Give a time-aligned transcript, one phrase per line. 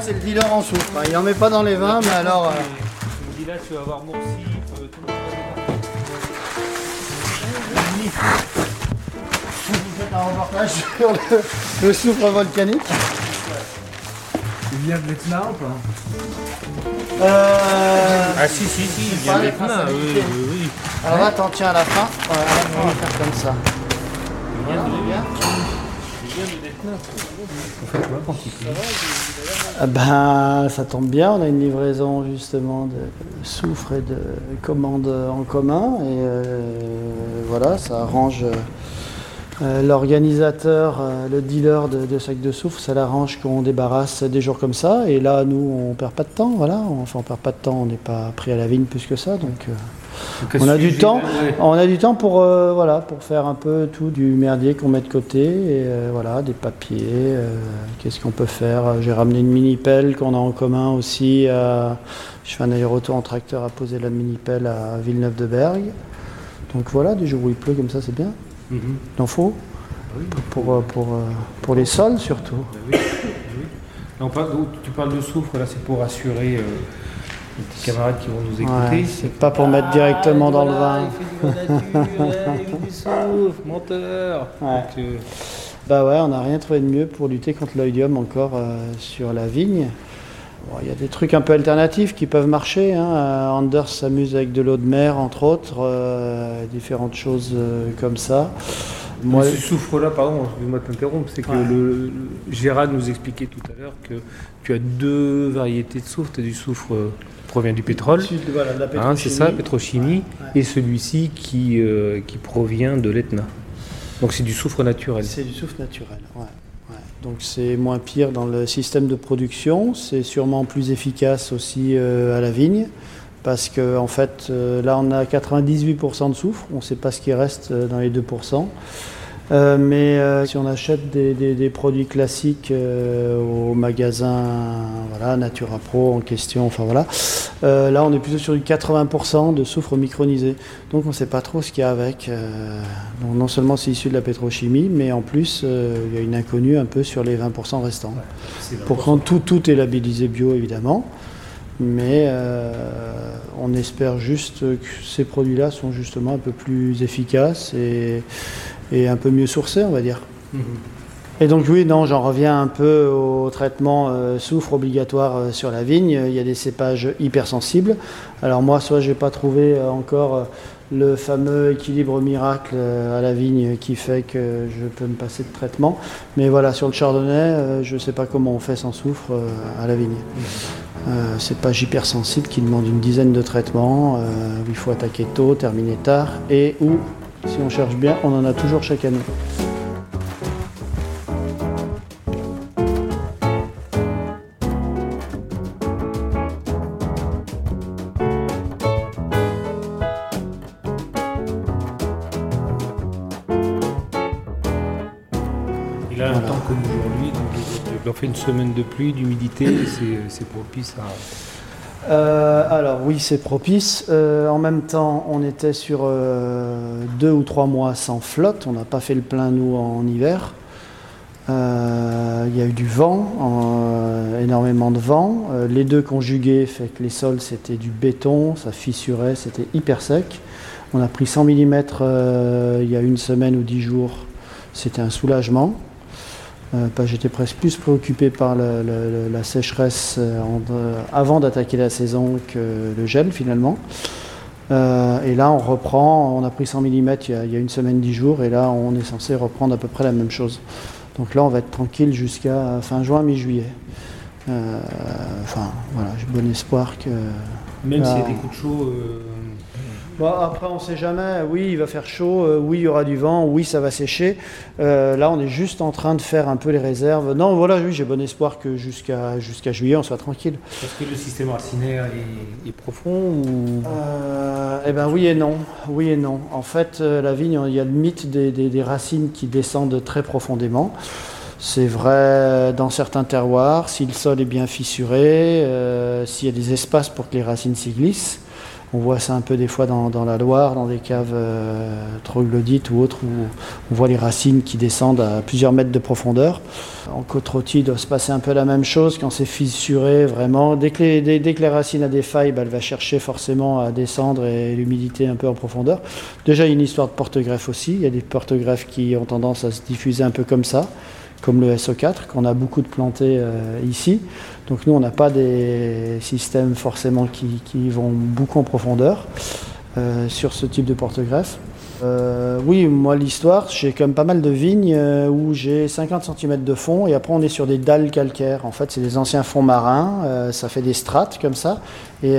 [0.00, 0.80] C'est le dealer en soufre.
[1.06, 2.46] Il n'en met pas dans les vins, mais alors.
[2.48, 5.20] euh, Tu me dis là, tu vas avoir euh, tout le monde
[9.72, 12.82] vous faites un reportage sur le, le soufre volcanique.
[14.72, 15.76] Il vient de l'Etna ou pas?
[17.24, 20.68] Euh, Ah si, si, si, il vient les d'Etna, oui, oui, oui.
[21.06, 22.08] alors là, t'en tiens à la fin.
[22.26, 22.42] Voilà,
[22.82, 23.54] on va faire comme ça.
[24.60, 24.88] Il vient de
[26.26, 26.50] il vient de
[28.08, 28.52] quoi quand il
[29.82, 32.92] Ben, ça tombe bien, on a une livraison justement de
[33.42, 34.18] soufre et de
[34.62, 35.96] commandes en commun.
[36.00, 38.44] Et euh, voilà, ça arrange
[39.62, 44.40] euh, l'organisateur, euh, le dealer de, de sacs de soufre, ça l'arrange qu'on débarrasse des
[44.40, 45.08] jours comme ça.
[45.08, 46.80] Et là, nous, on perd pas de temps, voilà.
[47.02, 49.16] Enfin, on perd pas de temps, on n'est pas pris à la vigne plus que
[49.16, 49.36] ça.
[49.38, 49.66] Donc,
[50.60, 51.20] on a du temps.
[51.60, 54.88] On a du temps pour, euh, voilà, pour faire un peu tout du merdier qu'on
[54.88, 55.40] met de côté.
[55.42, 56.98] Et euh, voilà, des papiers.
[57.10, 57.48] euh,
[57.98, 61.44] Qu'est-ce qu'on peut faire J'ai ramené une mini-pelle qu'on a en commun aussi.
[61.46, 61.96] je
[62.44, 65.92] fais un aller-retour en tracteur à poser la mini-pelle à Villeneuve-de-Bergue.
[66.74, 68.32] Donc voilà, des jours où il pleut comme ça, c'est bien.
[68.70, 68.96] Mhm.
[69.18, 69.54] Il en faut.
[70.18, 71.06] Oui, Pour, pour,
[71.62, 72.54] pour les sols surtout.
[72.90, 72.98] oui, oui.
[74.20, 74.50] Là, on parle,
[74.84, 76.60] tu parles de soufre, là c'est pour rassurer
[77.58, 78.96] les petits camarades qui vont nous écouter.
[78.96, 81.08] Ouais, c'est pas pour mettre directement dans le voilà, vin.
[81.42, 84.46] Il fait du vin nature, ouais, il fait du soufre, menteur.
[84.60, 84.68] Ouais.
[84.68, 85.16] Donc, euh,
[85.88, 89.32] Bah ouais, on n'a rien trouvé de mieux pour lutter contre l'oïdium encore euh, sur
[89.32, 89.88] la vigne.
[90.70, 92.94] Bon, Il y a des trucs un peu alternatifs qui peuvent marcher.
[92.94, 93.04] hein.
[93.14, 97.54] Euh, Anders s'amuse avec de l'eau de mer, entre autres, euh, différentes choses
[98.00, 98.50] comme ça.
[99.22, 101.64] Moi, ce soufre-là, pardon, excuse-moi de t'interrompre, c'est que Ouais.
[101.68, 102.12] le, le-
[102.50, 104.14] Gérard nous expliquait tout à l'heure que
[104.64, 106.30] tu as deux variétés de soufre.
[106.32, 106.92] Tu as du soufre
[107.54, 108.20] provient du pétrole,
[108.52, 110.24] voilà, hein, c'est ça, pétrochimie.
[110.40, 110.60] Ouais.
[110.60, 113.44] et celui-ci qui, euh, qui provient de l'Etna.
[114.20, 115.24] Donc c'est du soufre naturel.
[115.24, 116.18] C'est du soufre naturel.
[116.34, 116.46] ouais.
[117.22, 119.94] Donc c'est moins pire dans le système de production.
[119.94, 122.88] C'est sûrement plus efficace aussi euh, à la vigne.
[123.44, 126.66] Parce que en fait, euh, là on a 98% de soufre.
[126.72, 128.66] On ne sait pas ce qui reste dans les 2%.
[129.52, 134.42] Euh, mais euh, si on achète des, des- des produits classiques euh, au magasin
[135.10, 137.06] voilà, Natura Pro en question, enfin voilà,
[137.62, 140.56] là on est plutôt sur du 80% de soufre micronisé.
[140.90, 142.30] Donc on ne sait pas trop ce qu'il y a avec.
[143.20, 146.34] donc non seulement c'est issu de la pétrochimie, mais en plus il y a une
[146.34, 148.14] inconnue un peu sur les 20% restants.
[148.86, 151.06] Pourtant tout, tout est labellisé bio évidemment,
[151.80, 152.30] mais
[153.62, 158.22] on espère juste que ces produits-là sont justement un peu plus efficaces et,
[158.92, 160.20] et un peu mieux sourcés, on va dire.
[160.52, 160.62] Mhm.
[161.40, 165.72] Et donc oui, non, j'en reviens un peu au traitement euh, soufre obligatoire euh, sur
[165.72, 166.10] la vigne.
[166.26, 167.96] Il y a des cépages hypersensibles.
[168.40, 170.46] Alors moi, soit j'ai pas trouvé euh, encore
[170.92, 175.52] le fameux équilibre miracle à la vigne qui fait que je peux me passer de
[175.52, 175.98] traitement.
[176.36, 179.32] Mais voilà, sur le chardonnay, je ne sais pas comment on fait sans soufre
[179.82, 180.14] à la vigne.
[181.08, 184.20] Euh, cépage hypersensible qui demande une dizaine de traitements,
[184.68, 186.98] il faut attaquer tôt, terminer tard, et où,
[187.46, 189.18] si on cherche bien, on en a toujours chaque année.
[206.10, 207.32] Il a un temps comme aujourd'hui,
[208.08, 209.66] en fait une semaine de pluie, d'humidité,
[210.28, 211.53] c'est propice à.
[212.08, 214.06] Euh, alors oui, c'est propice.
[214.08, 218.66] Euh, en même temps, on était sur euh, deux ou trois mois sans flotte.
[218.66, 220.54] On n'a pas fait le plein nous en hiver.
[221.48, 223.32] Il y a eu du vent,
[224.40, 225.48] énormément de vent.
[225.68, 230.40] Les deux conjugués fait que les sols c'était du béton, ça fissurait, c'était hyper sec.
[230.94, 231.82] On a pris 100 mm
[232.80, 234.12] il y a une semaine ou dix jours.
[234.72, 235.74] C'était un soulagement.
[236.74, 240.40] Euh, J'étais presque plus préoccupé par la sécheresse euh,
[241.12, 243.78] avant d'attaquer la saison que le gel finalement.
[244.70, 247.56] Euh, et là, on reprend, on a pris 100 mm il y a, il y
[247.56, 250.12] a une semaine, 10 jours, et là, on est censé reprendre à peu près la
[250.12, 250.60] même chose.
[251.18, 253.68] Donc là, on va être tranquille jusqu'à fin juin, mi-juillet.
[254.48, 254.80] Euh,
[255.42, 257.10] enfin, voilà, j'ai bon espoir que.
[257.84, 258.92] Même s'il y a des coups de chaud.
[258.92, 259.20] euh,
[260.18, 261.40] Bon, après, on sait jamais.
[261.50, 262.44] Oui, il va faire chaud.
[262.44, 263.44] euh, oui, il y aura du vent.
[263.46, 264.38] Oui, ça va sécher.
[264.78, 267.32] Euh, là, on est juste en train de faire un peu les réserves.
[267.32, 270.54] Non, voilà, oui, j'ai bon espoir que jusqu'à jusqu'à juillet, on soit tranquille.
[270.84, 273.82] Est-ce que le système racinaire est, est profond ou?
[273.88, 275.54] Euh, eh ben oui et non.
[275.88, 276.38] Oui et non.
[276.52, 280.00] En fait, la vigne, il y a le mythe des, des- des racines qui descendent
[280.04, 280.92] très profondément.
[281.58, 285.66] C'est vrai dans certains terroirs, si le sol est bien fissuré,
[286.26, 288.38] s'il y a des espaces pour que les racines s'y glissent.
[288.94, 292.90] On voit ça un peu des fois dans, la Loire, dans des caves euh, troglodytes
[292.90, 293.46] ou autres, où
[293.90, 296.60] on voit les racines qui descendent à plusieurs mètres de profondeur.
[297.12, 300.26] En côte rôtie, il doit se passer un peu la même chose quand c'est fissuré
[300.26, 300.76] vraiment.
[300.76, 303.80] Dès que les, dès, que les racines a des failles, bah, elle va chercher forcément
[303.80, 306.00] à descendre et l'humidité un peu en profondeur.
[306.46, 307.94] Déjà, il y a une histoire de porte-greffe aussi.
[307.94, 310.88] Il y a des porte-greffes qui ont tendance à se diffuser un peu comme ça
[311.44, 314.20] comme le SO4, qu'on a beaucoup de plantés euh, ici.
[314.66, 319.26] Donc nous, on n'a pas des systèmes forcément qui, vont beaucoup en profondeur
[319.98, 321.58] euh, sur ce type de porte-greffe.
[322.02, 326.24] Euh, oui, moi l'histoire, j'ai quand même pas mal de vignes euh, où j'ai 50
[326.36, 328.66] cm de fond et après on est sur des dalles calcaires.
[328.66, 331.80] En fait, c'est des anciens fonds marins, euh, ça fait des strates comme ça.
[332.22, 332.38] Et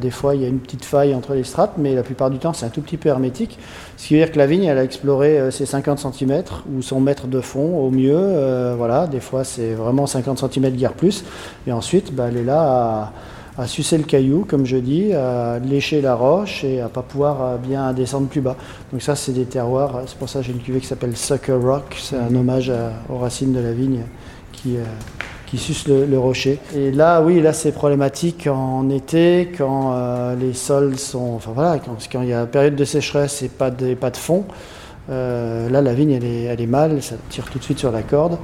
[0.00, 2.38] des fois, il y a une petite faille entre les strates, mais la plupart du
[2.38, 3.58] temps, c'est un tout petit peu hermétique.
[3.96, 7.00] Ce qui veut dire que la vigne, elle a exploré ses 50 cm ou son
[7.00, 8.74] mètre de fond au mieux.
[8.76, 11.24] voilà, des fois, c'est vraiment 50 cm guère plus.
[11.66, 13.12] Et ensuite, bah, elle est là à
[13.58, 17.42] à sucer le caillou, comme je dis, à lécher la roche et à pas pouvoir
[17.42, 18.56] euh, bien descendre plus bas.
[18.92, 20.02] Donc ça, c'est des terroirs.
[20.06, 21.96] C'est pour ça que j'ai une cuvée qui s'appelle Sucker Rock.
[22.00, 22.72] C'est un hommage
[23.08, 24.02] aux racines de la vigne
[24.52, 24.84] qui, euh,
[25.46, 26.60] qui suce le, rocher.
[26.72, 31.32] Et là, oui, là, c'est problématique en été, quand euh, les sols sont...
[31.34, 34.16] Enfin voilà, quand, quand, il y a période de sécheresse et pas de, pas de
[34.16, 34.44] fond.
[35.08, 38.02] là, la vigne, elle est, elle est mal, ça tire tout de suite sur la
[38.02, 38.38] corde.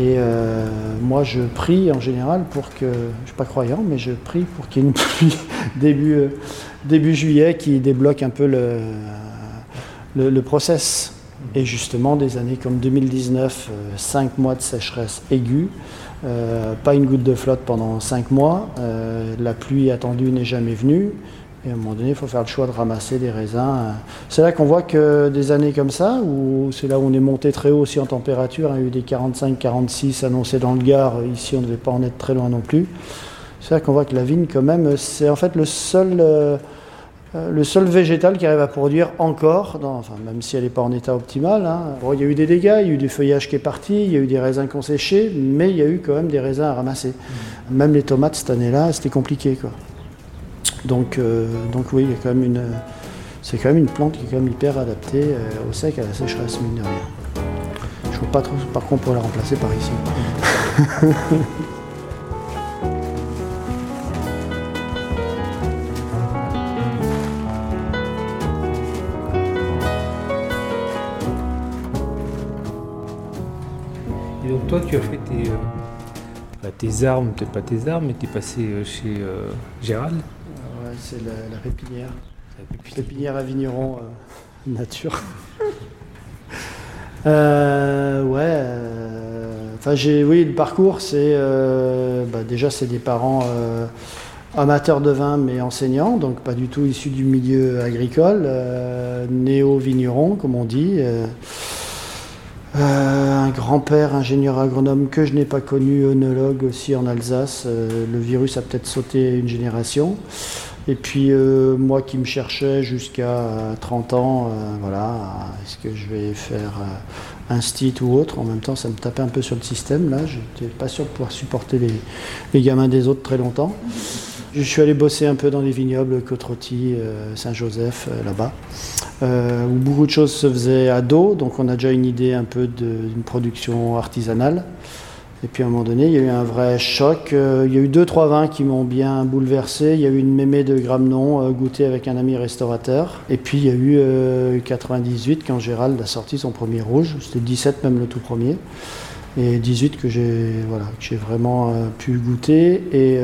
[0.00, 0.66] Et euh,
[1.02, 4.46] moi, je prie en général pour que, je ne suis pas croyant, mais je prie
[4.56, 5.36] pour qu'il y ait une pluie
[5.76, 6.28] début, euh,
[6.86, 8.78] début juillet qui débloque un peu le,
[10.16, 11.12] le, process.
[11.54, 15.68] Et justement, des années comme 2019, 5 euh, mois de sécheresse aiguë,
[16.82, 18.68] pas une goutte de flotte pendant 5 mois,
[19.38, 21.12] la pluie attendue n'est jamais venue,
[21.66, 23.94] et à un moment donné, il faut faire le choix de ramasser des raisins.
[24.30, 27.20] C'est là qu'on voit que des années comme ça, où c'est là où on est
[27.20, 30.82] monté très haut aussi en température, il y a eu des 45-46 annoncés dans le
[30.82, 32.86] Gard, ici on ne devait pas en être très loin non plus.
[33.60, 36.56] C'est là qu'on voit que la vigne quand même, c'est en fait le seul, euh,
[37.34, 40.92] le seul végétal qui arrive à produire encore, enfin, même si elle n'est pas en
[40.92, 41.66] état optimal.
[41.66, 41.96] Hein.
[42.14, 44.02] il y a eu des dégâts, il y a eu du feuillage qui est parti,
[44.06, 46.28] il y a eu des raisins qu'on séchés, mais il y a eu quand même
[46.28, 47.08] des raisins à ramasser.
[47.10, 47.74] Mmh.
[47.76, 49.56] Même les tomates cette année-là, c'était compliqué.
[49.60, 49.70] Quoi.
[50.84, 52.06] Donc, euh, donc oui,
[53.42, 56.02] c'est quand même une plante qui est quand même hyper adaptée euh, au sec, à
[56.02, 56.90] la sécheresse, mine de rien.
[58.04, 59.90] Je ne vois pas trop par contre pour la remplacer par ici.
[74.44, 78.14] Et donc toi, tu as fait tes, euh, tes armes, peut-être pas tes armes, mais
[78.18, 79.22] tu es passé chez
[79.82, 80.16] Gérald?
[81.00, 82.10] C'est la, répinière.
[82.94, 85.20] Répinière à vigneron euh, nature.
[87.26, 88.40] Euh, ouais.
[88.40, 91.36] Euh, enfin, j'ai, oui, le parcours, c'est
[92.32, 93.44] bah, déjà c'est des parents
[94.56, 98.48] amateurs de vin mais enseignants, donc pas du tout issus du milieu agricole,
[99.30, 100.98] néo-vigneron comme on dit.
[102.74, 107.66] un grand-père ingénieur agronome que je n'ai pas connu, œnologue aussi en Alsace.
[107.66, 110.16] le virus a peut-être sauté une génération.
[110.88, 115.14] Et puis euh, moi qui me cherchais jusqu'à 30 ans, euh, voilà,
[115.62, 118.38] est-ce que je vais faire euh, un stit ou autre?
[118.38, 120.10] En même temps, ça me tapait un peu sur le système.
[120.10, 121.78] Là, je n'étais pas sûr de pouvoir supporter
[122.52, 123.74] les, gamins des autres très longtemps.
[124.54, 126.44] Je suis allé bosser un peu dans les vignobles, côte
[127.36, 128.52] Saint-Joseph, là-bas,
[129.22, 132.42] où beaucoup de choses se faisaient à dos, donc on a déjà une idée un
[132.42, 134.64] peu d'une production artisanale.
[135.42, 137.32] Et puis à un moment donné, il y a eu un vrai choc.
[137.32, 139.94] Euh, il y a eu deux, trois vins qui m'ont bien bouleversé.
[139.94, 143.22] Il y a eu une mémé de Gramnon euh, goûtée avec un ami restaurateur.
[143.30, 147.16] Et puis il y a eu 98 euh, quand Gérald a sorti son premier rouge.
[147.20, 148.56] C'était 17 même le tout premier.
[149.38, 153.16] Et 18 que j'ai voilà, j'ai vraiment pu goûter et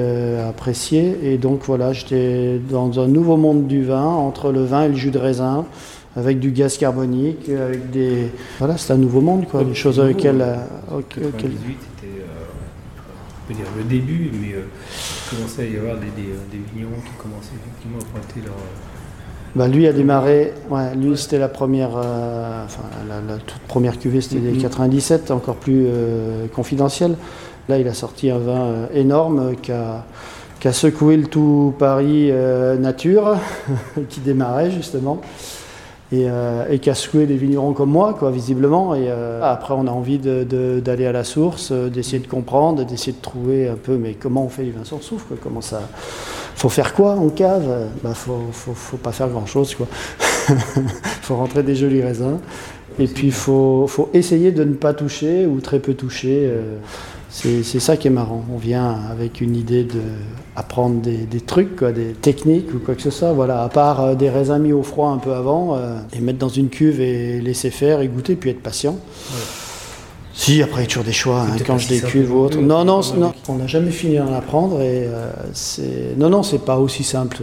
[0.48, 1.18] apprécier.
[1.24, 4.94] Et donc voilà, j'étais dans un nouveau monde du vin, entre le vin et le
[4.94, 5.66] jus de raisin
[6.16, 8.30] avec du gaz carbonique, avec des...
[8.58, 10.44] Voilà, c'est un nouveau monde, quoi, des choses auxquelles...
[11.10, 11.76] 98,
[13.46, 14.62] peut dire le début, mais euh,
[15.32, 18.54] il commençait à y avoir des, des, des vignerons qui commençaient effectivement à pointer leur.
[18.54, 23.98] Euh, bah, lui a démarré, ouais, lui c'était la première, euh, enfin la, toute première
[23.98, 25.86] cuvée c'était des 97, encore plus
[26.54, 27.16] confidentiel.
[27.68, 30.04] Là il a sorti un vin énorme qui a,
[30.60, 32.30] qui a, secoué le tout Paris
[32.78, 33.38] nature,
[34.10, 35.22] qui démarrait justement
[36.12, 38.94] et, euh, et secoué des vignerons comme moi, quoi, visiblement.
[38.94, 43.12] Et euh, après, on a envie d'aller à la source, euh, d'essayer de comprendre, d'essayer
[43.12, 45.82] de trouver un peu, mais comment on fait du vin sans soufre Comment ça
[46.54, 47.88] Faut faire quoi en cave?
[48.04, 49.86] Bah, faut, pas faire grand chose, quoi.
[51.22, 52.38] faut rentrer des jolis raisins.
[52.98, 56.50] Et puis, faut, faut, essayer de ne pas toucher ou très peu toucher.
[57.36, 58.44] C'est ça qui est marrant.
[58.52, 59.86] On vient avec une idée
[60.56, 63.32] d'apprendre des, des trucs, quoi, des techniques ou quoi que ce soit.
[63.32, 66.38] Voilà, à part euh, des raisins mis au froid un peu avant, euh, et mettre
[66.38, 68.96] dans une cuve et laisser faire et goûter, puis être patient.
[70.32, 72.58] Si, après, il y a toujours des choix, hein, quand je décuve ou autre.
[72.58, 76.14] Non, non, non, on n'a jamais fini d'en apprendre et euh, c'est.
[76.16, 77.38] Non, non, c'est pas aussi simple.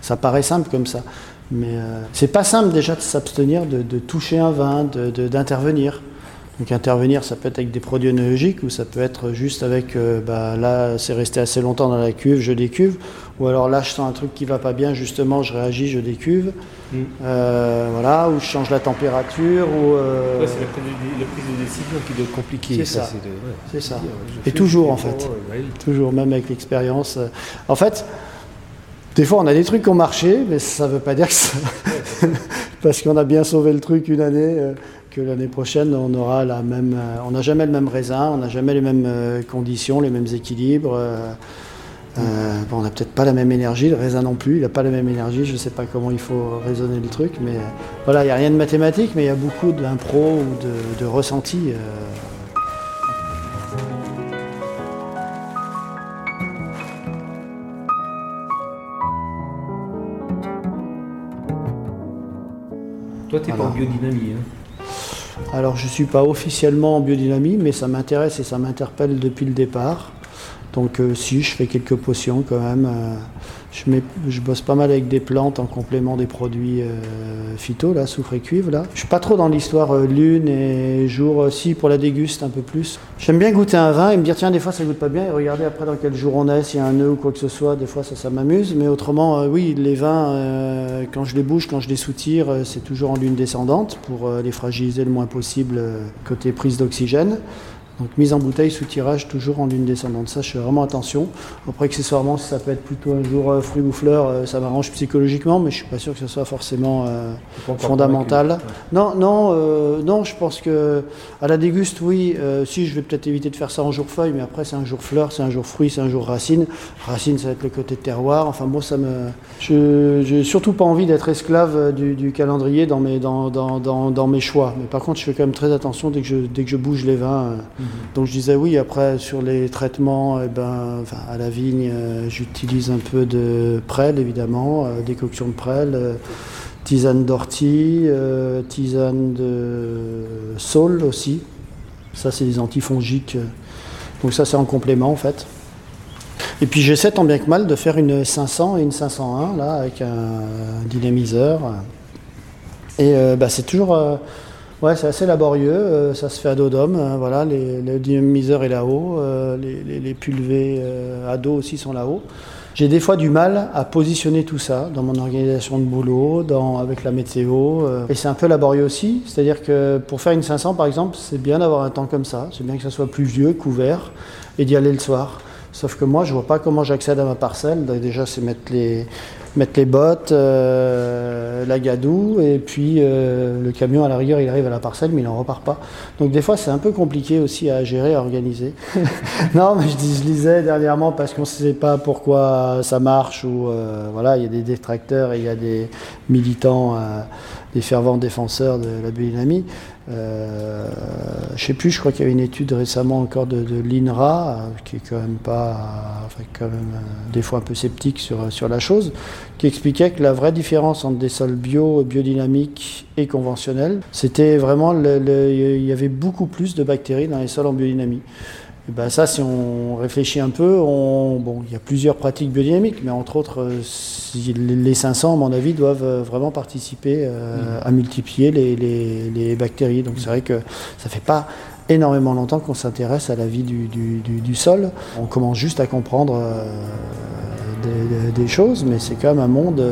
[0.00, 1.02] Ça paraît simple comme ça.
[1.50, 6.02] Mais euh, c'est pas simple déjà de s'abstenir de, de, toucher un vin, d'intervenir.
[6.58, 9.94] Donc intervenir, ça peut être avec des produits œnologiques ou ça peut être juste avec,
[9.94, 12.96] euh, bah, là c'est resté assez longtemps dans la cuve, je décuve.
[13.38, 16.00] Ou alors là je sens un truc qui va pas bien, justement je réagis, je
[16.00, 16.52] décuve.
[16.92, 16.96] Mm.
[17.24, 19.68] Euh, voilà, ou je change la température.
[19.68, 20.40] Ou, euh...
[20.40, 22.76] ouais, c'est la, prise de décision qui doit être compliquée.
[22.76, 23.10] C'est ça.
[23.70, 24.00] C'est ça.
[24.46, 25.28] Et toujours en fait.
[25.84, 27.18] Toujours, même avec l'expérience.
[27.68, 28.06] En fait,
[29.16, 31.28] des fois, on a des trucs qui ont marché, mais ça ne veut pas dire
[31.28, 31.56] que ça...
[32.82, 34.74] parce qu'on a bien sauvé le truc une année, euh,
[35.16, 36.92] que l'année prochaine, on aura la même...
[36.94, 40.10] Euh, on n'a jamais le même raisin, on n'a jamais les mêmes euh, conditions, les
[40.10, 40.98] mêmes équilibres.
[42.68, 44.82] bon, on n'a peut-être pas la même énergie, le raisin non plus, il n'a pas
[44.82, 47.56] la même énergie, je ne sais pas comment il faut raisonner le truc, mais
[48.04, 51.02] voilà, il n'y a rien de mathématique, mais il y a beaucoup d'impro ou de,
[51.02, 51.72] de ressenti.
[63.30, 64.32] Toi, tu n'es pas en biodynamie.
[64.34, 64.65] Hein.
[65.52, 69.46] Alors, je ne suis pas officiellement en biodynamie, mais ça m'intéresse et ça m'interpelle depuis
[69.46, 70.10] le départ.
[70.76, 72.86] Donc, euh, si, je fais quelques potions quand même.
[72.86, 73.14] Euh,
[74.28, 78.34] je, bosse pas mal avec des plantes en complément des produits euh, phyto, là, soufre
[78.34, 78.70] et cuivre.
[78.70, 78.84] Là.
[78.94, 82.48] Je suis pas trop dans l'histoire lune et jour, euh, si, pour la déguste un
[82.48, 82.98] peu plus.
[83.18, 85.24] J'aime bien goûter un vin et me dire, tiens, des fois ça goûte pas bien
[85.26, 87.32] et regarder après dans quel jour on est, s'il y a un nœud ou quoi
[87.32, 87.76] que ce soit.
[87.76, 88.74] Des fois ça, ça m'amuse.
[88.74, 93.10] Mais autrement, oui, les vins, quand je les bouge, quand je les soutire, c'est toujours
[93.10, 95.80] en lune descendante pour les fragiliser le moins possible
[96.24, 97.38] côté prise d'oxygène.
[97.98, 100.28] Donc mise en bouteille sous tirage toujours en lune descendante.
[100.28, 101.28] Ça, je fais vraiment attention.
[101.66, 104.92] Après, accessoirement, ça peut être plutôt un jour euh, fruit ou fleur, euh, ça m'arrange
[104.92, 107.32] psychologiquement, mais je suis pas sûr que ce soit forcément euh,
[107.78, 108.58] fondamental.
[108.92, 110.24] Non, non, non.
[110.24, 111.04] Je pense que
[111.40, 112.36] à la déguste, oui.
[112.66, 114.84] si, je vais peut-être éviter de faire ça en jour feuille, mais après, c'est un
[114.84, 116.66] jour fleur, c'est un jour fruit, c'est un jour racine.
[117.06, 118.46] Racine, ça va être le côté terroir.
[118.46, 119.30] Enfin, moi, ça me.
[119.60, 124.40] Je n'ai surtout pas envie d'être esclave du, calendrier dans mes, dans, dans, dans, mes
[124.40, 124.74] choix.
[124.78, 126.76] Mais par contre, je fais quand même très attention dès que je, dès que je
[126.76, 127.56] bouge les vins.
[128.14, 132.90] Donc je disais oui, après sur les traitements, eh ben, à la vigne, euh, j'utilise
[132.90, 136.14] un peu de prêle évidemment, euh, décoction de prêle, euh,
[136.84, 138.06] tisane d'ortie,
[138.68, 140.24] tisane de
[140.56, 141.40] saule aussi.
[142.14, 143.36] Ça c'est des antifongiques.
[144.22, 145.46] Donc ça c'est en complément en fait.
[146.62, 149.74] Et puis j'essaie tant bien que mal de faire une 500 et une 501 là
[149.74, 151.60] avec un dynamiseur.
[152.98, 154.18] Et bah, c'est toujours
[154.82, 156.96] Ouais, c'est assez laborieux, euh, ça se fait à dos d'homme.
[156.96, 161.78] Hein, voilà, les, le dynamiseur est là-haut, euh, les, les, pulvés euh, à dos aussi
[161.78, 162.22] sont là-haut.
[162.74, 166.76] J'ai des fois du mal à positionner tout ça dans mon organisation de boulot, dans,
[166.76, 167.88] avec la météo.
[168.10, 169.22] et c'est un peu laborieux aussi.
[169.24, 172.50] C'est-à-dire que pour faire une 500, par exemple, c'est bien d'avoir un temps comme ça.
[172.52, 174.10] C'est bien que ça soit pluvieux, couvert,
[174.58, 175.38] et d'y aller le soir.
[175.76, 177.84] Sauf que moi, je vois pas comment j'accède à ma parcelle.
[178.00, 179.06] Déjà, c'est mettre les,
[179.56, 184.48] mettre les bottes, euh, la gadoue, et puis euh, le camion à la rigueur il
[184.48, 185.80] arrive à la parcelle mais il n'en repart pas.
[186.18, 188.74] Donc des fois c'est un peu compliqué aussi à gérer, à organiser.
[189.54, 193.68] non mais je, je, lisais dernièrement parce qu'on ne sait pas pourquoi ça marche ou
[193.68, 195.88] euh, voilà il y a des détracteurs et il y a des
[196.28, 196.96] militants,
[197.76, 199.62] des fervents défenseurs de la biodynamie.
[200.08, 200.88] Euh,
[201.56, 204.96] je sais plus, je crois qu'il y avait une étude récemment encore de, l'INRA, qui
[204.96, 207.02] est quand même pas, enfin, quand même
[207.34, 209.12] des fois un peu sceptique sur, sur la chose,
[209.58, 214.94] qui expliquait que la vraie différence entre des sols bio, biodynamiques et conventionnels, c'était vraiment,
[214.94, 218.22] il y avait beaucoup plus de bactéries dans les sols en biodynamie.
[218.88, 220.80] Et ben ça, si on réfléchit un peu,
[221.66, 223.82] il y a plusieurs pratiques biodynamiques, mais entre autres, euh,
[224.54, 230.04] les 500, à mon avis, doivent euh, vraiment participer euh, à multiplier les, bactéries.
[230.04, 230.60] Donc c'est vrai que
[230.98, 231.48] ça fait pas
[231.88, 234.90] énormément longtemps qu'on s'intéresse à la vie du, sol.
[235.20, 236.40] On commence juste à comprendre
[238.34, 239.82] des, choses, mais c'est quand même un monde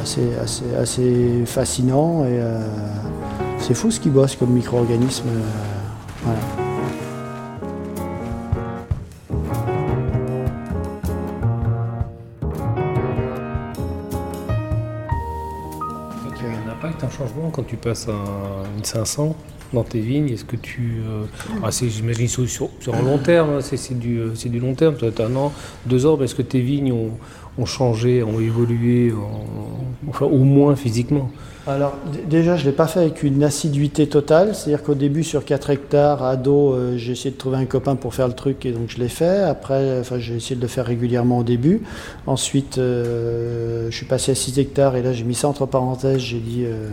[0.00, 0.28] assez,
[0.78, 2.40] assez, fascinant et
[3.58, 5.28] c'est fou ce qui bosse comme micro-organisme.
[17.50, 18.12] Quand tu passes à
[18.76, 19.34] une 500
[19.72, 21.00] dans tes vignes Est-ce que tu.
[21.06, 21.24] Euh,
[21.62, 22.48] ah, J'imagine sur,
[22.80, 24.20] sur, un long terme, hein, c'est du,
[24.58, 25.52] long terme, peut-être un an,
[25.86, 29.12] deux ans, est-ce que tes vignes ont, changé, ont évolué,
[30.08, 31.30] enfin au moins physiquement?
[31.66, 31.94] Alors
[32.28, 35.70] déjà, je ne l'ai pas fait avec une assiduité totale, c'est-à-dire qu'au début, sur 4
[35.70, 38.72] hectares, à dos, euh, j'ai essayé de trouver un copain pour faire le truc et
[38.72, 39.42] donc je l'ai fait.
[39.42, 41.82] Après, j'ai essayé de le faire régulièrement au début.
[42.26, 46.20] Ensuite, euh, je suis passé à 6 hectares et là, j'ai mis ça entre parenthèses,
[46.20, 46.88] j'ai dit, il euh,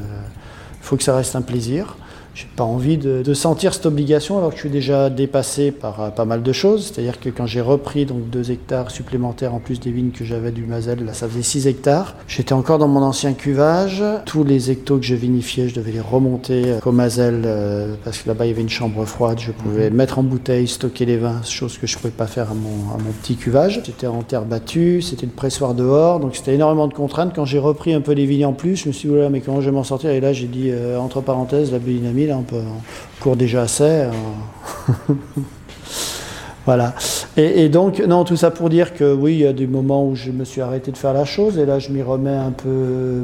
[0.82, 1.96] faut que ça reste un plaisir.
[2.38, 6.10] J'ai pas envie de, sentir cette obligation alors que je suis déjà dépassé par euh,
[6.10, 6.86] pas mal de choses.
[6.86, 10.52] C'est-à-dire que quand j'ai repris donc deux hectares supplémentaires en plus des vignes que j'avais
[10.52, 12.16] du Mazel, là ça faisait 6 hectares.
[12.28, 14.04] J'étais encore dans mon ancien cuvage.
[14.26, 18.20] Tous les hectos que je vinifiais, je devais les remonter euh, au Mazel euh, parce
[18.20, 19.40] que là-bas il y avait une chambre froide.
[19.40, 19.96] Je pouvais mhm.
[19.96, 22.94] mettre en bouteille, stocker les vins, chose que je ne pouvais pas faire à mon,
[22.94, 23.82] à mon petit cuvage.
[23.84, 27.32] J'étais en terre battue, c'était le pressoir dehors, donc c'était énormément de contraintes.
[27.36, 29.42] Quand j'ai repris un peu les vignes en plus, je me suis dit, voilà, mais
[29.42, 30.12] comment je vais m'en sortir?
[30.12, 32.82] Et là j'ai dit, entre parenthèses, la biodynamie, là, on, peut, on
[33.24, 34.04] court déjà assez.
[34.04, 35.14] Hein.
[36.66, 36.94] Voilà.
[37.40, 40.16] Et, donc, non, tout ça pour dire que oui, il y a des moments où
[40.16, 42.68] je me suis arrêté de faire la chose et là, je m'y remets un peu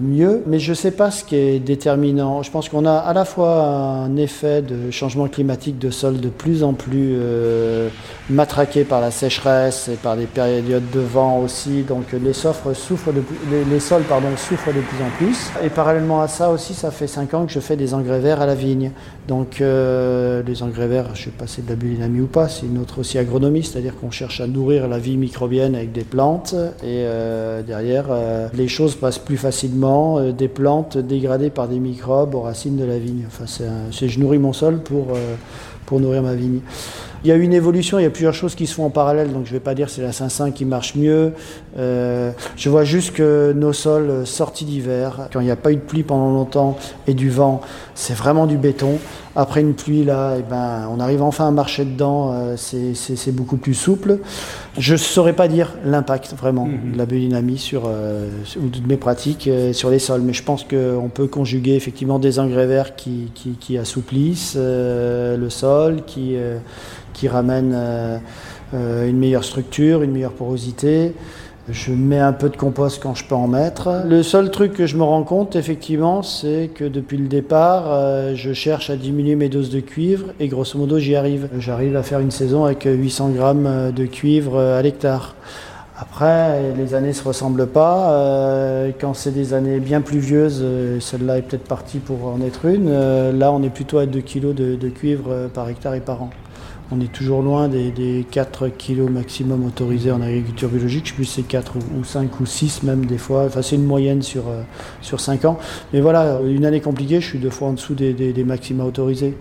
[0.03, 0.43] mieux.
[0.46, 2.43] Mais je ne sais pas ce qui est déterminant.
[2.43, 6.29] Je pense qu'on a à la fois un effet de changement climatique de sol de
[6.29, 7.89] plus en plus euh,
[8.29, 11.82] matraqué par la sécheresse et par des périodes de vent aussi.
[11.82, 12.70] Donc, les, souffrent
[13.72, 15.51] les, sols pardon, souffrent de plus en plus.
[15.65, 18.41] Et parallèlement à ça aussi, ça fait 5 ans que je fais des engrais verts
[18.41, 18.91] à la vigne.
[19.27, 22.27] Donc, euh, les engrais verts, je ne sais pas si c'est de la biodynamie ou
[22.27, 25.93] pas, c'est une autre aussi agro c'est-à-dire qu'on cherche à nourrir la vie microbienne avec
[25.93, 31.50] des plantes et euh, derrière euh, les choses passent plus facilement, euh, des plantes dégradées
[31.50, 33.24] par des microbes aux racines de la vigne.
[33.27, 35.17] Enfin, c'est, je nourris mon sol pour,
[35.86, 36.60] pour nourrir ma vigne.
[37.24, 39.31] Il y a une évolution, il y a plusieurs choses qui se font en parallèle,
[39.31, 41.31] donc je ne vais pas dire que c'est la 5.5 qui marche mieux.
[41.75, 45.82] Je vois juste que nos sols sortis d'hiver, quand il n'y a pas eu de
[45.82, 46.77] pluie pendant longtemps
[47.08, 47.62] et du vent,
[47.96, 49.00] c'est vraiment du béton.
[49.36, 53.58] Après une pluie, là, eh ben, on arrive enfin à marcher dedans, euh, c'est beaucoup
[53.58, 54.20] plus souple.
[54.77, 56.94] Je ne saurais pas dire l'impact vraiment mhm.
[56.94, 60.44] de la biodynamie sur, euh, ou de mes pratiques euh, sur les sols, mais je
[60.44, 66.36] pense qu'on peut conjuguer effectivement des engrais verts qui, qui, assouplissent le sol, qui,
[67.14, 67.75] qui ramènent
[68.74, 71.14] une meilleure structure, une meilleure porosité.
[71.69, 74.03] Je mets un peu de compost quand je peux en mettre.
[74.05, 78.33] Le seul truc que je me rends compte, effectivement, c'est que depuis le départ, euh,
[78.35, 81.47] je cherche à diminuer mes doses de cuivre et grosso modo, j'y arrive.
[81.57, 85.35] J'arrive à faire une saison avec 800 grammes de cuivre à l'hectare.
[85.97, 88.11] Après, les années ne se ressemblent pas.
[88.11, 92.65] Euh, quand c'est des années bien pluvieuses, euh, celle-là est peut-être partie pour en être
[92.65, 92.91] une.
[93.39, 96.29] là, on est plutôt à 2 kg de cuivre par hectare et par an.
[96.91, 101.05] On est toujours loin des, 4 kilos maximum autorisés en agriculture biologique.
[101.05, 103.46] Je sais plus si c'est 4 ou 5 ou 6 même des fois.
[103.46, 104.61] Enfin, c'est une moyenne sur, euh,
[105.01, 105.57] sur 5 ans.
[105.93, 109.35] Mais voilà, une année compliquée, je suis deux fois en dessous des, des, maxima autorisés.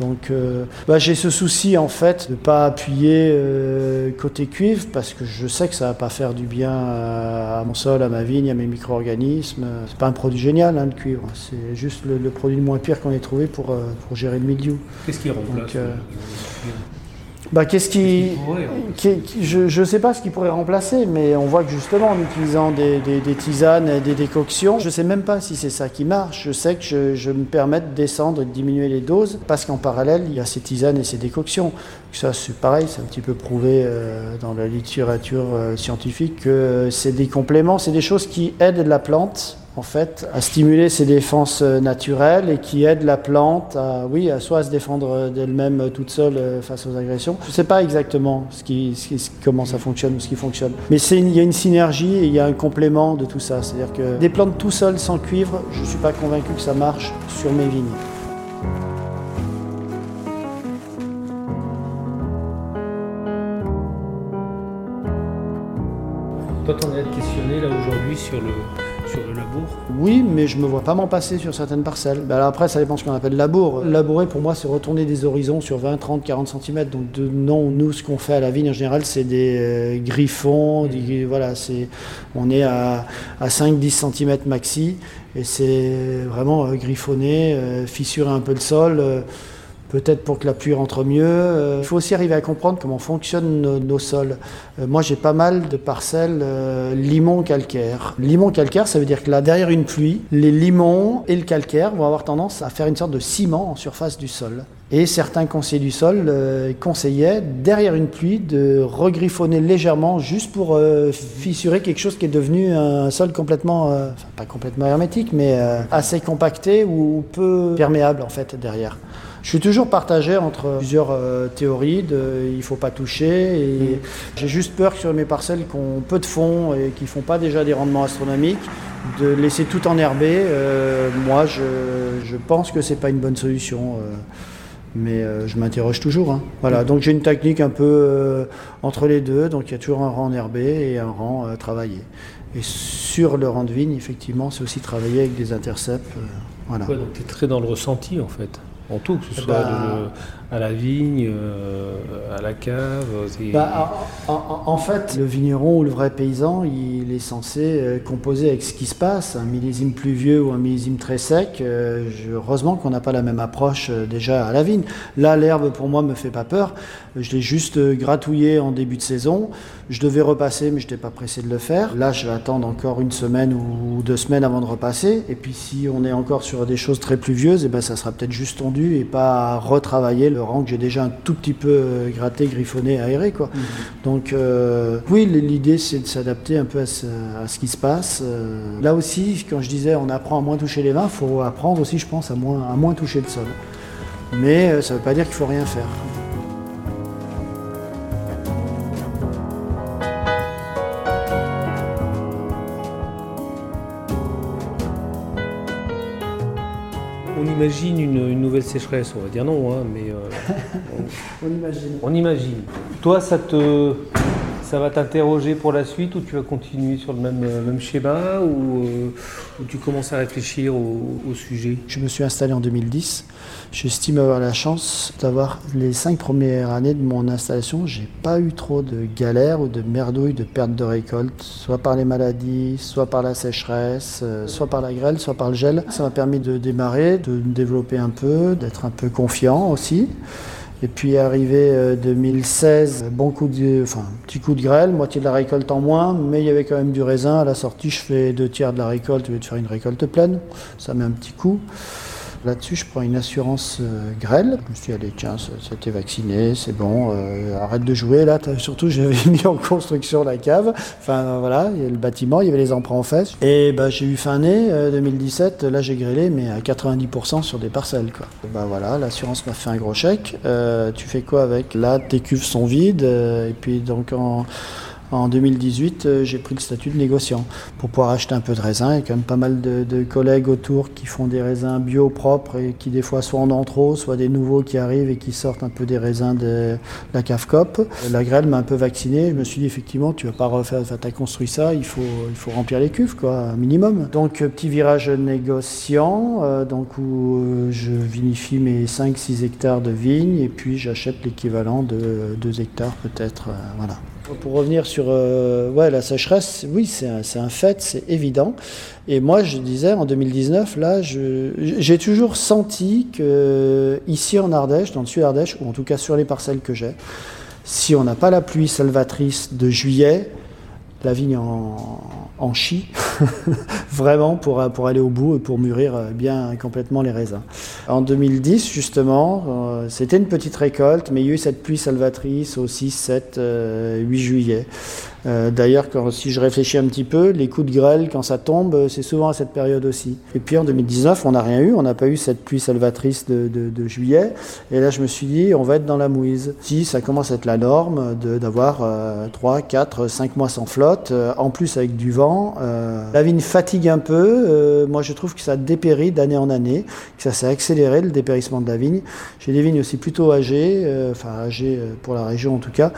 [0.00, 4.86] Donc euh, bah, j'ai ce souci en fait de ne pas appuyer euh, côté cuivre
[4.92, 8.02] parce que je sais que ça ne va pas faire du bien à, mon sol,
[8.02, 9.66] à ma vigne, à mes micro-organismes.
[9.86, 11.22] C'est pas un produit génial hein, le cuivre.
[11.34, 13.76] C'est juste le, produit le moins pire qu'on ait trouvé pour,
[14.08, 14.78] pour gérer le mildiou.
[15.06, 15.76] Qu'est-ce qui remplace
[17.52, 18.30] bah, qu'est-ce qui,
[19.42, 22.70] je ne sais pas ce qui pourrait remplacer, mais on voit que justement en utilisant
[22.70, 26.06] des, des, tisanes et des décoctions, je ne sais même pas si c'est ça qui
[26.06, 26.44] marche.
[26.44, 29.76] Je sais que je, me permets de descendre et de diminuer les doses parce qu'en
[29.76, 31.72] parallèle, il y a ces tisanes et ces décoctions.
[32.12, 36.88] Ça, c'est pareil, c'est un petit peu prouvé euh, dans la littérature euh, scientifique que
[36.90, 41.06] c'est des compléments, c'est des choses qui aident la plante en fait, à stimuler ses
[41.06, 45.30] défenses euh, naturelles et qui aide la plante à, oui, à soit à se défendre
[45.30, 47.38] d'elle-même euh, toute seule euh, face aux agressions.
[47.42, 48.46] Je ne sais pas exactement
[49.42, 50.72] comment ça fonctionne ou ce qui fonctionne.
[50.90, 53.62] Mais il y a une synergie et il y a un complément de tout ça.
[53.62, 56.74] C'est-à-dire que des plantes tout seules sans cuivre, je ne suis pas convaincu que ça
[56.74, 57.84] marche sur mes vignes.
[66.66, 68.91] Toi, tu en es questionné là aujourd'hui sur le,
[69.98, 72.20] oui, mais je ne me vois pas m'en passer sur certaines parcelles.
[72.20, 73.84] Ben alors après, ça dépend de ce qu'on appelle labour.
[73.84, 76.84] Labourer, pour moi, c'est retourner des horizons sur 20, 30, 40 cm.
[76.88, 79.98] Donc, de, non, nous, ce qu'on fait à la vigne en général, c'est des euh,
[79.98, 80.88] griffons.
[81.28, 81.88] voilà, c'est,
[82.34, 83.06] on est à,
[83.42, 84.96] 5-10 cm maxi.
[85.36, 89.24] Et c'est vraiment euh, griffonner, euh, fissurer un peu le sol
[89.92, 91.22] peut-être pour que la pluie rentre mieux.
[91.22, 94.38] Euh, il faut aussi arriver à comprendre comment fonctionnent nos, sols.
[94.80, 98.14] Euh, moi, j'ai pas mal de parcelles euh, limon calcaire.
[98.18, 101.94] Limon calcaire, ça veut dire que là, derrière une pluie, les limons et le calcaire
[101.94, 104.64] vont avoir tendance à faire une sorte de ciment en surface du sol.
[104.90, 106.30] Et certains conseillers du sol
[106.78, 110.78] conseillaient, derrière une pluie, de regriffonner légèrement juste pour
[111.12, 115.58] fissurer quelque chose qui est devenu un sol complètement, enfin pas complètement hermétique, mais
[115.90, 118.98] assez compacté ou peu perméable en fait derrière.
[119.42, 124.00] Je suis toujours partagé entre plusieurs euh, théories de il faut pas toucher et
[124.36, 127.22] j'ai juste peur que sur mes parcelles qui ont peu de fond et qui font
[127.22, 128.60] pas déjà des rendements astronomiques
[129.20, 130.36] de laisser tout enherber.
[130.36, 131.60] Euh, moi, je,
[132.24, 133.96] je pense que c'est pas une bonne solution.
[133.96, 134.14] euh,
[134.94, 136.30] mais euh, je m'interroge toujours.
[136.32, 136.42] hein.
[136.60, 138.46] Voilà, donc j'ai une technique un peu
[138.82, 139.48] entre les deux.
[139.48, 141.98] Donc il y a toujours un rang enherbé et un rang travaillé.
[142.54, 146.12] Et sur le rang de vigne, effectivement, c'est aussi travailler avec des intercepts.
[146.68, 146.84] voilà.
[146.84, 148.60] Ouais, donc tu es très dans le ressenti en fait.
[148.92, 150.08] En tout, que ce soit Bah- de-
[150.52, 151.96] à la vigne, euh,
[152.36, 153.06] à la cave.
[153.54, 158.62] Bah, en, fait, le vigneron ou le vrai paysan, il est censé euh, composer avec
[158.62, 159.34] ce qui se passe.
[159.34, 163.40] Un millésime pluvieux ou un millésime très sec, euh, heureusement qu'on n'a pas la même
[163.40, 164.82] approche déjà à la vigne.
[165.16, 166.74] Là, l'herbe, pour moi, me fait pas peur.
[167.16, 169.48] Je l'ai juste gratouillé en début de saison.
[169.88, 171.94] Je devais repasser, mais je n'étais pas pressé de le faire.
[171.96, 175.22] Là, je vais attendre encore une semaine ou deux semaines avant de repasser.
[175.30, 178.12] Et puis, si on est encore sur des choses très pluvieuses, eh ben, ça sera
[178.12, 182.10] peut-être juste tondu et pas retravailler le que j'ai déjà un tout petit peu euh,
[182.10, 183.32] gratté, griffonné, aéré.
[183.32, 183.50] Quoi.
[184.04, 188.20] Donc, euh, oui, l'idée, c'est de s'adapter un peu à ce, qui se passe.
[188.22, 191.40] Euh, là aussi, quand je disais on apprend à moins toucher les vins, il faut
[191.40, 193.46] apprendre aussi, je pense, à moins, à moins toucher le sol.
[194.34, 195.86] Mais ça ne veut pas dire qu'il faut rien faire.
[207.42, 210.28] On imagine une, une nouvelle sécheresse, on va dire non, hein, mais euh,
[211.44, 211.98] On imagine.
[212.00, 212.62] on imagine.
[213.00, 213.94] Toi, ça te,
[214.62, 217.80] ça va t'interroger pour la suite ou tu vas continuer sur le même, euh, même
[217.80, 219.08] schéma ou, euh,
[219.60, 221.78] ou tu commences à réfléchir au, au sujet?
[221.88, 223.26] Je me suis installé en 2010.
[223.72, 227.86] J'estime avoir la chance d'avoir les cinq premières années de mon installation.
[227.86, 231.96] J'ai pas eu trop de galères ou de merdouilles de perte de récolte, soit par
[231.96, 235.84] les maladies, soit par la sécheresse, euh, soit par la grêle, soit par le gel.
[235.88, 240.06] Ça m'a permis de démarrer, de me développer un peu, d'être un peu confiant aussi.
[240.82, 245.24] Et puis arrivé euh, 2016, bon coup de, enfin petit coup de grêle, moitié de
[245.24, 247.38] la récolte en moins, mais il y avait quand même du raisin.
[247.38, 249.66] À la sortie, je fais deux tiers de la récolte au lieu de faire une
[249.66, 250.40] récolte pleine.
[250.76, 251.58] Ça met un petit coup.
[252.44, 254.58] Là-dessus, je prends une assurance euh, grêle.
[254.64, 258.24] Je me suis dit, allez, tiens, c'était vacciné, c'est bon, euh, arrête de jouer.
[258.24, 260.72] Là, surtout, j'avais mis en construction la cave.
[261.00, 263.36] Enfin, voilà, il y a le bâtiment, il y avait les emprunts en fesses.
[263.42, 265.62] Et bah, j'ai eu fin année euh, 2017.
[265.62, 268.12] Là, j'ai grêlé, mais à 90% sur des parcelles.
[268.12, 268.26] Quoi.
[268.52, 270.36] Bah voilà, l'assurance m'a fait un gros chèque.
[270.44, 271.74] Euh, tu fais quoi avec?
[271.74, 273.04] Là, tes cuves sont vides.
[273.04, 274.46] euh, et puis, donc, en.
[275.12, 277.44] En 2018, euh, j'ai pris le statut de négociant
[277.76, 278.94] pour pouvoir acheter un peu de raisin.
[278.94, 282.08] Il y a quand même pas mal de, collègues autour qui font des raisins bio
[282.08, 285.16] propres et qui des fois soit en ont trop, soit des nouveaux qui arrivent et
[285.16, 286.78] qui sortent un peu des raisins de
[287.12, 287.86] la cave COP.
[288.10, 289.28] La grêle m'a un peu vacciné.
[289.28, 292.00] Je me suis dit effectivement, tu vas pas refaire, enfin, t'as construit ça, il faut,
[292.30, 294.08] il faut remplir les cuves quoi, minimum.
[294.10, 300.38] Donc euh, petit virage négociant, euh, donc où je vinifie mes 5-6 hectares de vignes
[300.38, 303.98] et puis j'achète l'équivalent de 2 hectares peut-être, voilà.
[304.40, 308.54] Pour revenir sur euh, ouais, la sécheresse, oui, c'est un, un fait, c'est évident.
[309.08, 315.00] Et moi, je disais en 2019, là, j'ai toujours senti que ici en Ardèche, dans
[315.00, 316.94] le sud Ardèche, ou en tout cas sur les parcelles que j'ai,
[317.64, 320.30] si on n'a pas la pluie salvatrice de juillet,
[321.04, 322.00] la vigne en,
[322.42, 322.86] en chie,
[323.92, 327.40] vraiment pour, pour aller au bout et pour mûrir euh, bien complètement les raisins.
[327.86, 331.78] En 2010, justement, euh, c'était une petite récolte, mais il y a eu cette pluie
[331.78, 334.66] salvatrice au 6, 7, euh, 8 juillet.
[335.26, 338.74] Euh, D'ailleurs, si je réfléchis un petit peu, les coups de grêle, quand ça tombe,
[338.74, 340.16] euh, c'est souvent à cette période aussi.
[340.34, 343.26] Et puis en 2019, on n'a rien eu, on n'a pas eu cette pluie salvatrice
[343.28, 344.32] de, de- de juillet.
[344.72, 346.54] Et là, je me suis dit, on va être dans la mouise.
[346.60, 351.10] Si ça commence à être la norme d'avoir euh, 3, 4, 5 mois sans flotte,
[351.12, 354.44] euh, en plus avec du vent, euh, la vigne fatigue un peu.
[354.48, 356.84] Euh, moi, je trouve que ça dépérit d'année en année,
[357.16, 359.02] que ça s'est accéléré, le dépérissement de la vigne.
[359.38, 362.92] J'ai des vignes aussi plutôt âgées, enfin âgées pour la région en tout cas,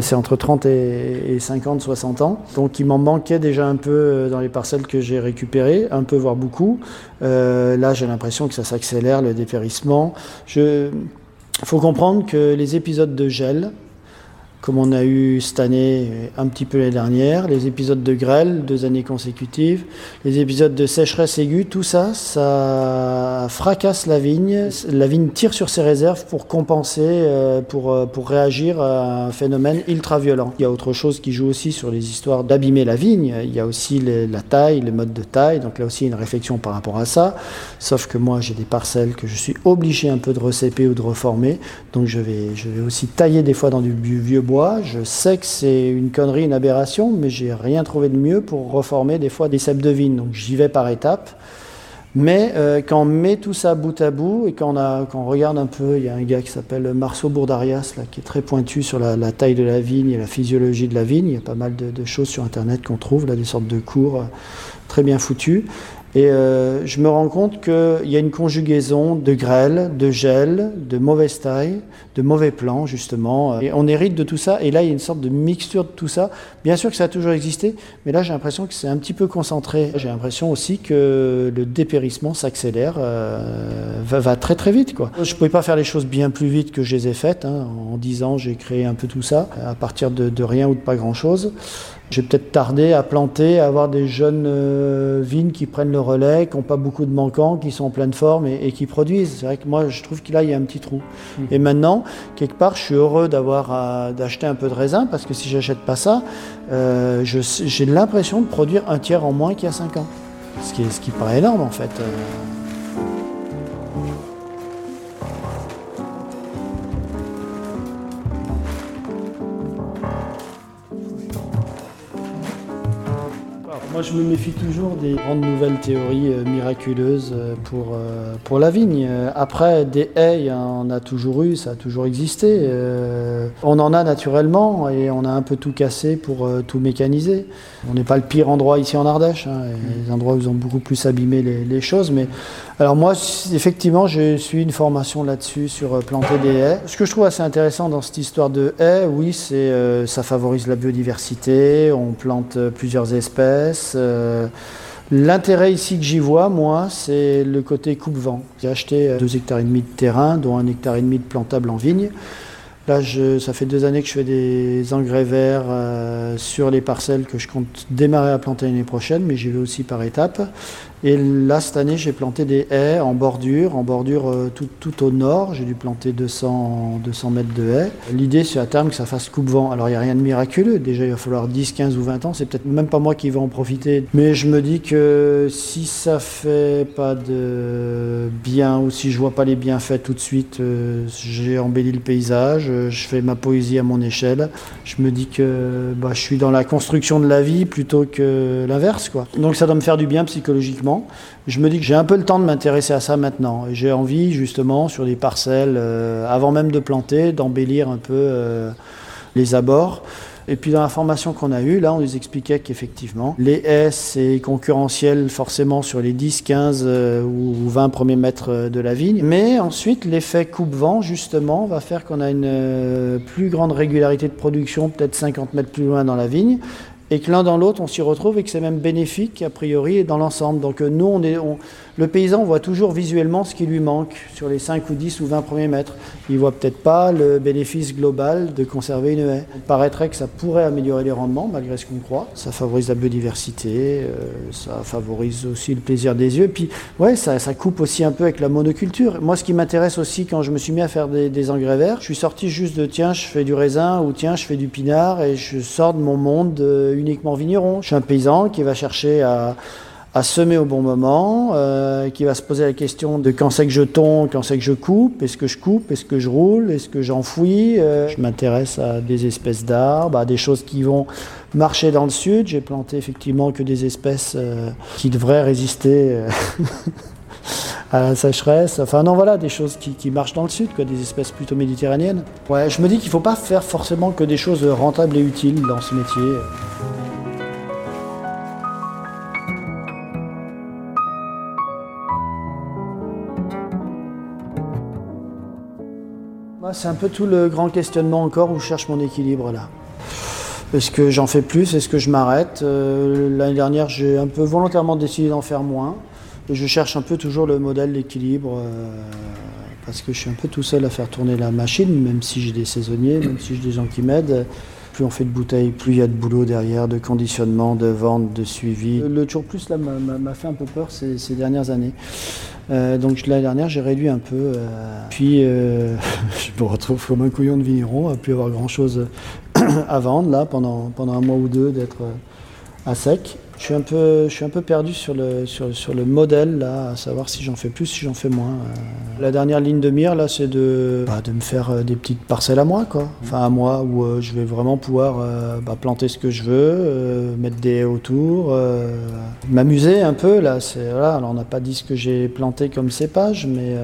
[0.00, 2.40] c'est entre 30 et, et 50, 60 ans.
[2.54, 6.02] Donc il m'en manquait déjà un peu euh, dans les parcelles que j'ai récupérées, un
[6.02, 6.80] peu voire beaucoup.
[7.22, 10.14] Euh, là j'ai l'impression que ça s'accélère, le dépérissement.
[10.56, 10.90] Il
[11.64, 13.70] faut comprendre que les épisodes de gel,
[14.64, 18.14] comme on a eu cette année, et un petit peu l'année dernière, les épisodes de
[18.14, 19.84] grêle, deux années consécutives,
[20.24, 24.70] les épisodes de sécheresse aiguë, tout ça, ça fracasse la vigne.
[24.90, 29.32] La vigne tire sur ses réserves pour compenser, euh, pour, euh, pour réagir à un
[29.32, 30.54] phénomène ultra violent.
[30.58, 33.34] Il y a autre chose qui joue aussi sur les histoires d'abîmer la vigne.
[33.44, 35.60] Il y a aussi les- la taille, le mode de taille.
[35.60, 37.36] Donc là aussi, une réflexion par rapport à ça.
[37.78, 40.94] Sauf que moi, j'ai des parcelles que je suis obligé un peu de recéper ou
[40.94, 41.58] de reformer.
[41.92, 44.40] Donc je vais, je vais aussi tailler des fois dans du vieux
[44.82, 48.70] Je sais que c'est une connerie, une aberration, mais j'ai rien trouvé de mieux pour
[48.70, 50.16] reformer des fois des cèpes de vigne.
[50.16, 51.30] Donc j'y vais par étapes.
[52.16, 54.72] Mais euh, quand on met tout ça bout à bout et quand
[55.26, 58.42] regarde un peu, il y a un gars qui s'appelle Marceau Bourdarias, qui est très
[58.42, 61.26] pointu sur la, taille de la vigne et la physiologie de la vigne.
[61.26, 63.66] Il y a pas mal de, de choses sur Internet qu'on trouve, là, des sortes
[63.66, 64.24] de cours euh,
[64.86, 65.64] très bien foutus.
[66.14, 70.70] Et euh, je me rends compte qu'il y a une conjugaison de grêle, de gel,
[70.76, 71.80] de mauvaise taille,
[72.14, 73.60] de mauvais plans, justement.
[73.60, 74.62] Et on hérite de tout ça.
[74.62, 76.30] Et là, il y a une sorte de mixture de tout ça.
[76.62, 77.74] Bien sûr que ça a toujours existé,
[78.06, 79.90] mais là, j'ai l'impression que c'est un petit peu concentré.
[79.96, 84.94] J'ai l'impression aussi que le dépérissement s'accélère, euh, va, très très vite.
[85.20, 87.44] Je ne pouvais pas faire les choses bien plus vite que je les ai faites.
[87.44, 87.66] Hein.
[87.92, 90.80] En 10 ans, j'ai créé un peu tout ça, à partir de rien ou de
[90.80, 91.52] pas grand-chose.
[92.10, 96.46] J'ai peut-être tardé à planter, à avoir des jeunes euh, vignes qui prennent le relais,
[96.46, 99.38] qui n'ont pas beaucoup de manquants, qui sont en pleine forme et, et qui produisent.
[99.38, 101.00] C'est vrai que moi, je trouve qu'il il y a un petit trou.
[101.38, 101.42] Mmh.
[101.50, 102.04] Et maintenant,
[102.36, 105.78] quelque part, je suis heureux d'avoir d'acheter un peu de raisin parce que si j'achète
[105.78, 106.22] pas ça,
[106.72, 110.06] euh, j'ai l'impression de produire un tiers en moins qu'il y a 5 ans.
[110.62, 111.90] Ce qui, est, ce qui paraît énorme en fait.
[124.04, 128.70] Je me méfie toujours des grandes nouvelles théories euh, miraculeuses euh, pour, euh, pour la
[128.70, 129.08] vigne.
[129.34, 132.68] Après, des haies, on a toujours eu, ça a toujours existé.
[133.62, 137.46] On en a naturellement et on a un peu tout cassé pour tout mécaniser.
[137.90, 139.46] On n'est pas le pire endroit ici en Ardèche.
[139.46, 139.62] Hein,
[140.04, 142.10] les endroits où ils ont beaucoup plus abîmé les, les choses.
[142.10, 142.26] Mais
[142.80, 143.12] alors moi,
[143.52, 146.80] effectivement, je suis une formation là-dessus sur euh, planter des haies.
[146.86, 150.24] Ce que je trouve assez intéressant dans cette histoire de haies, oui, c'est euh, ça
[150.24, 151.92] favorise la biodiversité.
[151.92, 153.92] On plante plusieurs espèces.
[153.94, 154.48] Euh,
[155.12, 158.42] L'intérêt ici que j'y vois, moi, c'est le côté coupe-vent.
[158.60, 161.68] J'ai acheté 2 hectares et demi de terrain, dont un hectare et demi de plantable
[161.68, 162.10] en vigne.
[162.86, 163.00] Là,
[163.40, 167.38] ça fait deux années que je fais des engrais verts euh, sur les parcelles que
[167.38, 170.42] je compte démarrer à planter l'année prochaine, mais j'y vais aussi par étapes.
[171.06, 175.04] Et là, cette année, j'ai planté des haies en bordure, en bordure euh, tout, tout,
[175.04, 175.52] au nord.
[175.52, 177.90] J'ai dû planter 200, 200 mètres de haies.
[178.10, 179.70] L'idée, c'est à terme que ça fasse coupe-vent.
[179.70, 180.78] Alors, il n'y a rien de miraculeux.
[180.78, 182.32] Déjà, il va falloir 10, 15 ou 20 ans.
[182.32, 184.06] C'est peut-être même pas moi qui vais en profiter.
[184.14, 189.32] Mais je me dis que si ça fait pas de bien ou si je vois
[189.32, 193.78] pas les bienfaits tout de suite, euh, j'ai embelli le paysage, je fais ma poésie
[193.78, 194.48] à mon échelle.
[194.84, 198.64] Je me dis que bah, je suis dans la construction de la vie plutôt que
[198.66, 199.12] l'inverse.
[199.36, 200.93] Donc, ça doit me faire du bien psychologiquement
[201.46, 203.66] je me dis que j'ai un peu le temps de m'intéresser à ça maintenant.
[203.72, 208.70] J'ai envie justement sur des parcelles, euh, avant même de planter, d'embellir un peu euh,
[209.36, 210.02] les abords.
[210.46, 213.90] Et puis dans la formation qu'on a eue, là, on nous expliquait qu'effectivement, les haies,
[213.90, 219.22] c'est concurrentiel forcément sur les 10, 15 euh, ou 20 premiers mètres de la vigne.
[219.22, 224.90] Mais ensuite, l'effet coupe-vent, justement, va faire qu'on a une plus grande régularité de production,
[224.90, 226.58] peut-être 50 mètres plus loin dans la vigne
[227.14, 230.02] et que l'un dans l'autre, on s'y retrouve et que c'est même bénéfique, a priori,
[230.02, 230.58] dans l'ensemble.
[230.58, 231.36] Donc euh, nous, on est,
[231.96, 235.26] le paysan voit toujours visuellement ce qui lui manque sur les 5 ou 10 ou
[235.26, 235.94] 20 premiers mètres.
[236.28, 239.44] Il voit peut-être pas le bénéfice global de conserver une haie.
[239.54, 242.26] Il paraîtrait que ça pourrait améliorer les rendements, malgré ce qu'on croit.
[242.34, 244.10] Ça favorise la biodiversité, euh,
[244.50, 246.48] ça favorise aussi le plaisir des yeux.
[246.48, 249.20] Puis, ouais, ça, coupe aussi un peu avec la monoculture.
[249.20, 251.76] Moi, ce qui m'intéresse aussi quand je me suis mis à faire des, des engrais
[251.76, 254.56] verts, je suis sorti juste de tiens, je fais du raisin ou tiens, je fais
[254.56, 257.82] du pinard et je sors de mon monde euh, uniquement vigneron.
[257.82, 259.54] Je suis un paysan qui va chercher à
[260.14, 263.66] à semer au bon moment, euh, qui va se poser la question de quand c'est
[263.66, 266.28] que je tombe, quand c'est que je coupe, est-ce que je coupe, est-ce que je
[266.28, 267.80] roule, est-ce que j'enfouis.
[267.80, 271.08] Euh, je m'intéresse à des espèces d'arbres, à des choses qui vont
[271.52, 272.46] marcher dans le sud.
[272.46, 276.16] J'ai planté effectivement que des espèces euh, qui devraient résister.
[277.92, 280.84] à la sécheresse, enfin non voilà, des choses qui, qui, marchent dans le sud, quoi,
[280.84, 282.22] des espèces plutôt méditerranéennes.
[282.48, 285.20] Ouais, je me dis qu'il ne faut pas faire forcément que des choses rentables et
[285.20, 286.22] utiles dans ce métier.
[296.74, 299.68] C'est un peu tout le grand questionnement encore où je cherche mon équilibre là.
[300.74, 301.72] Est-ce que j'en fais plus?
[301.74, 302.62] Est-ce que je m'arrête?
[302.62, 305.94] Euh, L'année dernière, j'ai un peu volontairement décidé d'en faire moins.
[306.48, 308.88] Et je cherche un peu toujours le modèle d'équilibre euh,
[309.86, 312.40] parce que je suis un peu tout seul à faire tourner la machine, même si
[312.40, 314.44] j'ai des saisonniers, même si j'ai des gens qui m'aident.
[314.94, 317.88] Plus on fait de bouteilles, plus il y a de boulot derrière, de conditionnement, de
[317.88, 319.00] vente, de suivi.
[319.00, 321.92] Le toujours plus là m'a fait un peu peur ces, dernières années.
[322.70, 324.52] Euh, donc l'année dernière, j'ai réduit un peu.
[324.54, 325.96] Euh, puis euh,
[326.38, 329.08] je me retrouve comme un couillon de vigneron, à plus avoir grand chose
[329.88, 331.96] à vendre là pendant, pendant un mois ou deux d'être
[332.86, 333.36] à sec.
[333.58, 336.90] Je suis un peu, je suis un peu perdu sur le, sur, le modèle, là,
[336.90, 338.52] à savoir si j'en fais plus, si j'en fais moins.
[338.52, 341.94] Euh, la dernière ligne de mire, là, c'est de, bah, de me faire euh, des
[341.94, 343.08] petites parcelles à moi, quoi.
[343.22, 345.24] Enfin, à moi, où euh, je vais vraiment pouvoir
[345.64, 348.56] bah, planter ce que je veux, mettre des haies autour,
[349.48, 350.58] m'amuser un peu, là.
[350.92, 353.76] Voilà, alors on n'a pas dit ce que j'ai planté comme cépage, mais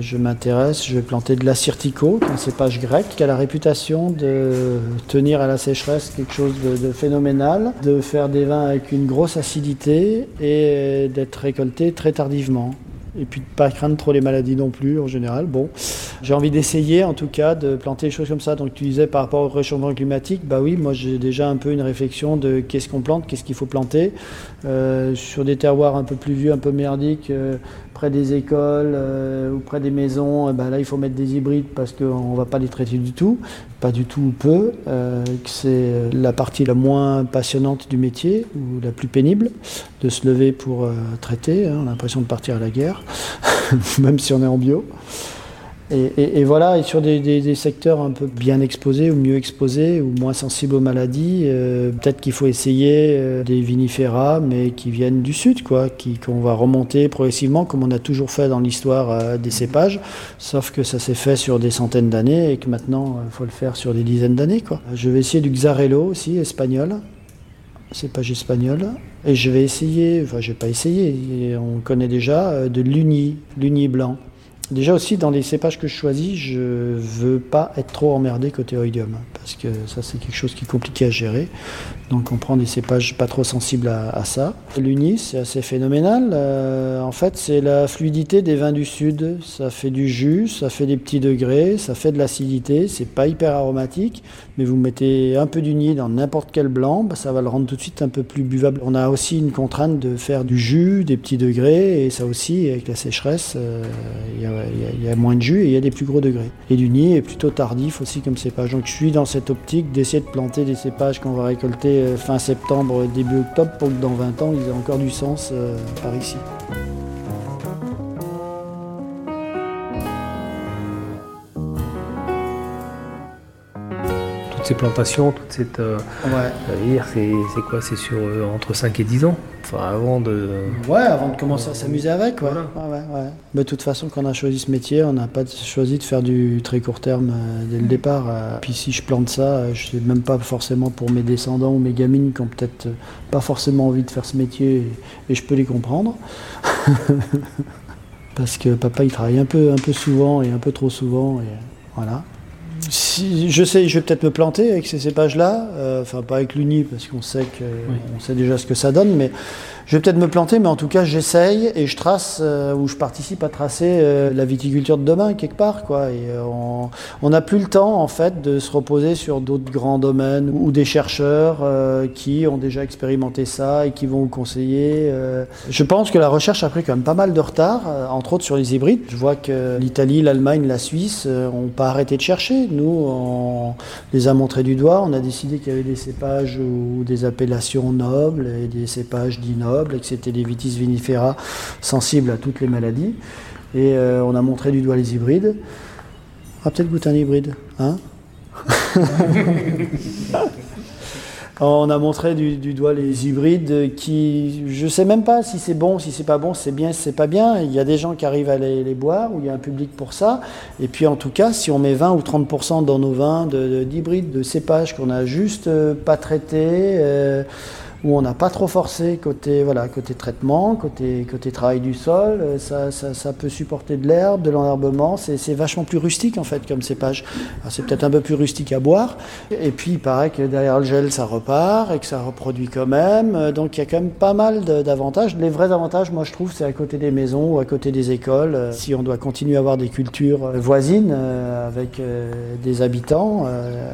[0.00, 4.10] je m'intéresse, je vais planter de la Cirtico, un cépage grec, qui a la réputation
[4.10, 8.92] de tenir à la sécheresse quelque chose de, de phénoménal, de faire des vins avec
[8.92, 12.74] une grosse acidité et d'être récolté très tardivement.
[13.18, 15.46] Et puis de pas craindre trop les maladies non plus en général.
[15.46, 15.68] Bon,
[16.22, 18.56] j'ai envie d'essayer en tout cas de planter des choses comme ça.
[18.56, 21.72] Donc tu disais par rapport au réchauffement climatique, bah oui, moi j'ai déjà un peu
[21.72, 24.12] une réflexion de qu'est-ce qu'on plante, qu'est-ce qu'il faut planter.
[24.64, 27.56] Euh, sur des terroirs un peu plus vieux, un peu merdiques, euh,
[27.94, 31.66] près des écoles euh, ou près des maisons, ben là il faut mettre des hybrides
[31.74, 33.38] parce qu'on va pas les traiter du tout,
[33.80, 34.72] pas du tout ou peu,
[35.44, 39.50] c'est la partie la moins passionnante du métier ou la plus pénible
[40.00, 40.88] de se lever pour
[41.20, 41.80] traiter, hein.
[41.82, 43.01] on a l'impression de partir à la guerre,
[43.98, 44.84] même si on est en bio.
[45.94, 50.32] Et, voilà, et sur des, secteurs un peu bien exposés ou mieux exposés ou moins
[50.32, 55.34] sensibles aux maladies, euh, peut-être qu'il faut essayer euh, des vinifera, mais qui viennent du
[55.34, 55.88] sud, quoi,
[56.24, 60.00] qu'on va remonter progressivement, comme on a toujours fait dans l'histoire euh, des cépages,
[60.38, 63.50] sauf que ça s'est fait sur des centaines d'années et que maintenant il faut le
[63.50, 64.62] faire sur des dizaines d'années.
[64.62, 64.80] Quoi.
[64.94, 67.00] Je vais essayer du Xarello aussi, espagnol,
[67.90, 68.88] cépage espagnol,
[69.26, 73.88] et je vais essayer, enfin je vais pas essayer, on connaît déjà, de l'uni, l'uni
[73.88, 74.16] blanc.
[74.70, 78.76] Déjà aussi, dans les cépages que je choisis, je veux pas être trop emmerdé côté
[78.76, 81.48] oïdium, parce que ça c'est quelque chose qui est compliqué à gérer.
[82.12, 84.52] Donc on prend des cépages pas trop sensibles à, ça.
[84.78, 86.30] L'uni, c'est assez phénoménal.
[86.34, 89.38] Euh, en fait, c'est la fluidité des vins du sud.
[89.42, 92.86] Ça fait du jus, ça fait des petits degrés, ça fait de l'acidité.
[92.86, 94.22] C'est pas hyper aromatique,
[94.58, 97.66] mais vous mettez un peu d'uni dans n'importe quel blanc, bah, ça va le rendre
[97.66, 98.82] tout de suite un peu plus buvable.
[98.84, 102.68] On a aussi une contrainte de faire du jus, des petits degrés, et ça aussi,
[102.68, 103.82] avec la sécheresse, euh,
[104.36, 106.50] il y a moins de jus et il y a des plus gros degrés.
[106.68, 108.72] Et du nid est plutôt tardif aussi comme cépage.
[108.72, 112.16] Donc je suis dans cette optique d'essayer de planter des cépages qu'on va récolter euh,
[112.18, 115.78] fin septembre, début octobre pour que dans 20 ans ils aient encore du sens euh,
[116.02, 116.36] par ici.
[124.72, 125.80] Ces plantations, toute cette.
[125.80, 127.00] Euh, ouais.
[127.12, 128.18] c'est quoi C'est sur
[128.54, 129.36] entre 5 et 10 ans?
[129.78, 130.48] Avant de.
[130.88, 132.50] Ouais, avant de commencer à s'amuser avec, ouais.
[133.54, 136.02] Mais de toute façon, quand on a choisi ce métier, on n'a pas choisi de
[136.02, 138.24] faire du très court terme euh, dès le départ.
[138.28, 138.58] Euh.
[138.60, 141.78] Puis si je plante ça, euh, je sais même pas forcément pour mes descendants ou
[141.78, 142.88] mes gamines qui ont peut-être
[143.30, 144.90] pas forcément envie de faire ce métier,
[145.28, 146.16] et, je peux les comprendre.
[148.34, 151.40] Parce que papa, il travaille un peu, un peu souvent et un peu trop souvent,
[151.40, 151.46] et
[151.94, 152.24] voilà
[152.90, 156.84] je sais, je vais peut-être me planter avec ces cépages-là, euh, enfin pas avec l'Uni
[156.84, 157.64] parce qu'on sait que
[158.16, 159.30] on sait déjà ce que ça donne, mais
[159.86, 162.88] je vais peut-être me planter, mais en tout cas j'essaye et je trace euh, ou
[162.88, 166.10] je participe à tracer euh, la viticulture de demain quelque part, quoi.
[166.10, 166.22] Et
[167.22, 170.70] on n'a plus le temps en fait de se reposer sur d'autres grands domaines ou
[170.70, 171.58] des chercheurs
[172.14, 175.12] qui ont déjà expérimenté ça et qui vont vous conseiller.
[175.68, 178.44] Je pense que la recherche a pris quand même pas mal de retard, entre autres
[178.44, 179.02] sur les hybrides.
[179.08, 182.68] Je vois que l'Italie, l'Allemagne, la Suisse n'ont pas arrêté de chercher.
[182.72, 183.74] Nous, on
[184.12, 185.02] les a montrés du doigt.
[185.06, 189.38] On a décidé qu'il y avait des cépages ou des appellations nobles et des cépages
[189.40, 191.36] dits nobles et que c'était des vitis vinifera
[191.80, 193.14] sensibles à toutes les maladies.
[193.74, 195.56] Et euh, on a montré du doigt les hybrides.
[196.64, 197.96] On peut-être goûter un hybride, hein?
[201.64, 205.74] On a montré du, doigt les hybrides qui, je ne sais même pas si c'est
[205.74, 207.60] bon, si c'est pas bon, c'est bien, si c'est pas bien.
[207.60, 209.58] Il y a des gens qui arrivent à les, boire, ou il y a un
[209.58, 210.40] public pour ça.
[210.80, 214.32] Et puis en tout cas, si on met 20 ou 30% dans nos vins d'hybrides,
[214.32, 217.44] de, cépages qu'on a juste euh, pas traités, euh,
[218.04, 222.40] où on n'a pas trop forcé côté, voilà, côté traitement, côté, côté travail du sol.
[222.40, 225.16] Euh, ça, ça, ça peut supporter de l'herbe, de l'enherbement.
[225.16, 227.24] C'est vachement plus rustique en fait comme cépage.
[227.68, 229.16] C'est peut-être un peu plus rustique à boire.
[229.50, 232.86] Et puis il paraît que derrière le gel ça repart et que ça reproduit quand
[232.86, 233.36] même.
[233.36, 235.36] Euh, donc il y a quand même pas mal d'avantages.
[235.36, 238.10] Les vrais avantages, moi je trouve, c'est à côté des maisons ou à côté des
[238.10, 238.54] écoles.
[238.54, 242.00] Euh, si on doit continuer à avoir des cultures voisines avec
[242.62, 243.46] des habitants,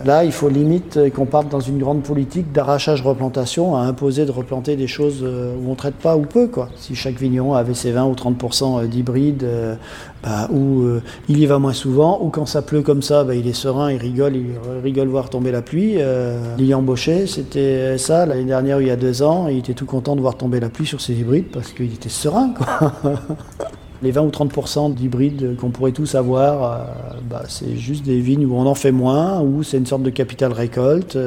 [0.05, 5.21] là il faut limite qu'on parte dans une grande politique d'arrachage-replantation de replanter des choses
[5.23, 6.47] euh, où on traite pas ou peu.
[6.47, 6.69] Quoi.
[6.77, 9.75] Si chaque vigneron avait ses 20 ou 30% euh, d'hybrides, euh,
[10.23, 10.85] bah, ou
[11.29, 13.91] il y va moins souvent, ou quand ça pleut comme ça, bah, il est serein,
[13.91, 14.47] il rigole, il
[14.83, 15.97] rigole voir tomber la pluie.
[15.99, 20.15] Euh, embauché, c'était ça l'année dernière, il y a deux ans, il était tout content
[20.15, 22.55] de voir tomber la pluie sur ses hybrides parce qu'il était serein.
[24.03, 26.87] Les 20 ou 30% d'hybrides qu'on pourrait tous avoir,
[27.29, 30.11] bah, c'est juste des vignes où on en fait moins, où c'est une sorte de
[30.11, 31.19] capital récolte.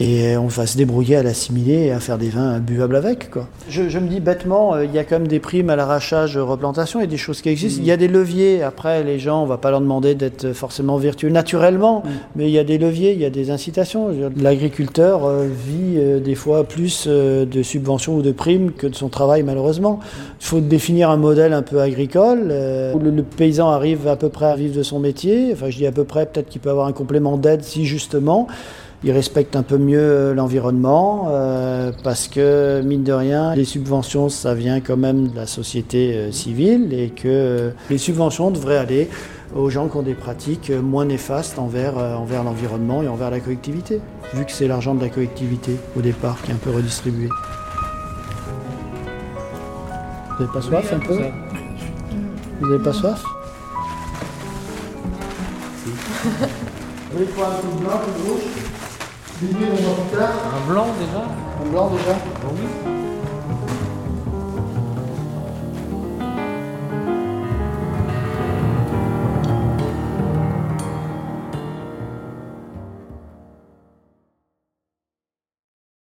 [0.00, 3.30] Et on va se débrouiller à l'assimiler et à faire des vins buvables avec.
[3.30, 3.48] Quoi.
[3.68, 6.36] Je, je me dis bêtement, euh, il y a quand même des primes à l'arrachage,
[6.36, 7.80] replantation, et des choses qui existent.
[7.80, 8.62] Il y a des leviers.
[8.62, 12.02] Après, les gens, on va pas leur demander d'être forcément vertueux naturellement,
[12.34, 14.08] mais il y a des leviers, il y a des incitations.
[14.36, 18.94] L'agriculteur euh, vit euh, des fois plus euh, de subventions ou de primes que de
[18.94, 20.00] son travail, malheureusement.
[20.40, 24.16] Il faut définir un modèle un peu agricole euh, où le, le paysan arrive à
[24.16, 25.50] peu près à vivre de son métier.
[25.52, 28.48] Enfin, je dis à peu près, peut-être qu'il peut avoir un complément d'aide si justement
[29.02, 34.28] il respecte un peu mieux euh, l'environnement euh, parce que mine de rien, les subventions,
[34.28, 38.78] ça vient quand même de la société euh, civile et que euh, les subventions devraient
[38.78, 39.08] aller
[39.54, 44.00] aux gens qui ont des pratiques moins néfastes envers, envers l'environnement et envers la collectivité,
[44.32, 47.28] vu que c'est l'argent de la collectivité au départ qui est un peu redistribué.
[50.36, 51.18] Vous n'avez pas soif un peu
[52.60, 53.22] Vous n'avez pas soif
[55.84, 55.92] Vous
[57.12, 58.63] voulez prendre un coup de blanc, un coup de rouge?
[59.42, 61.22] Un blanc déjà?
[61.60, 62.16] Un blanc déjà.
[62.52, 62.93] Oui.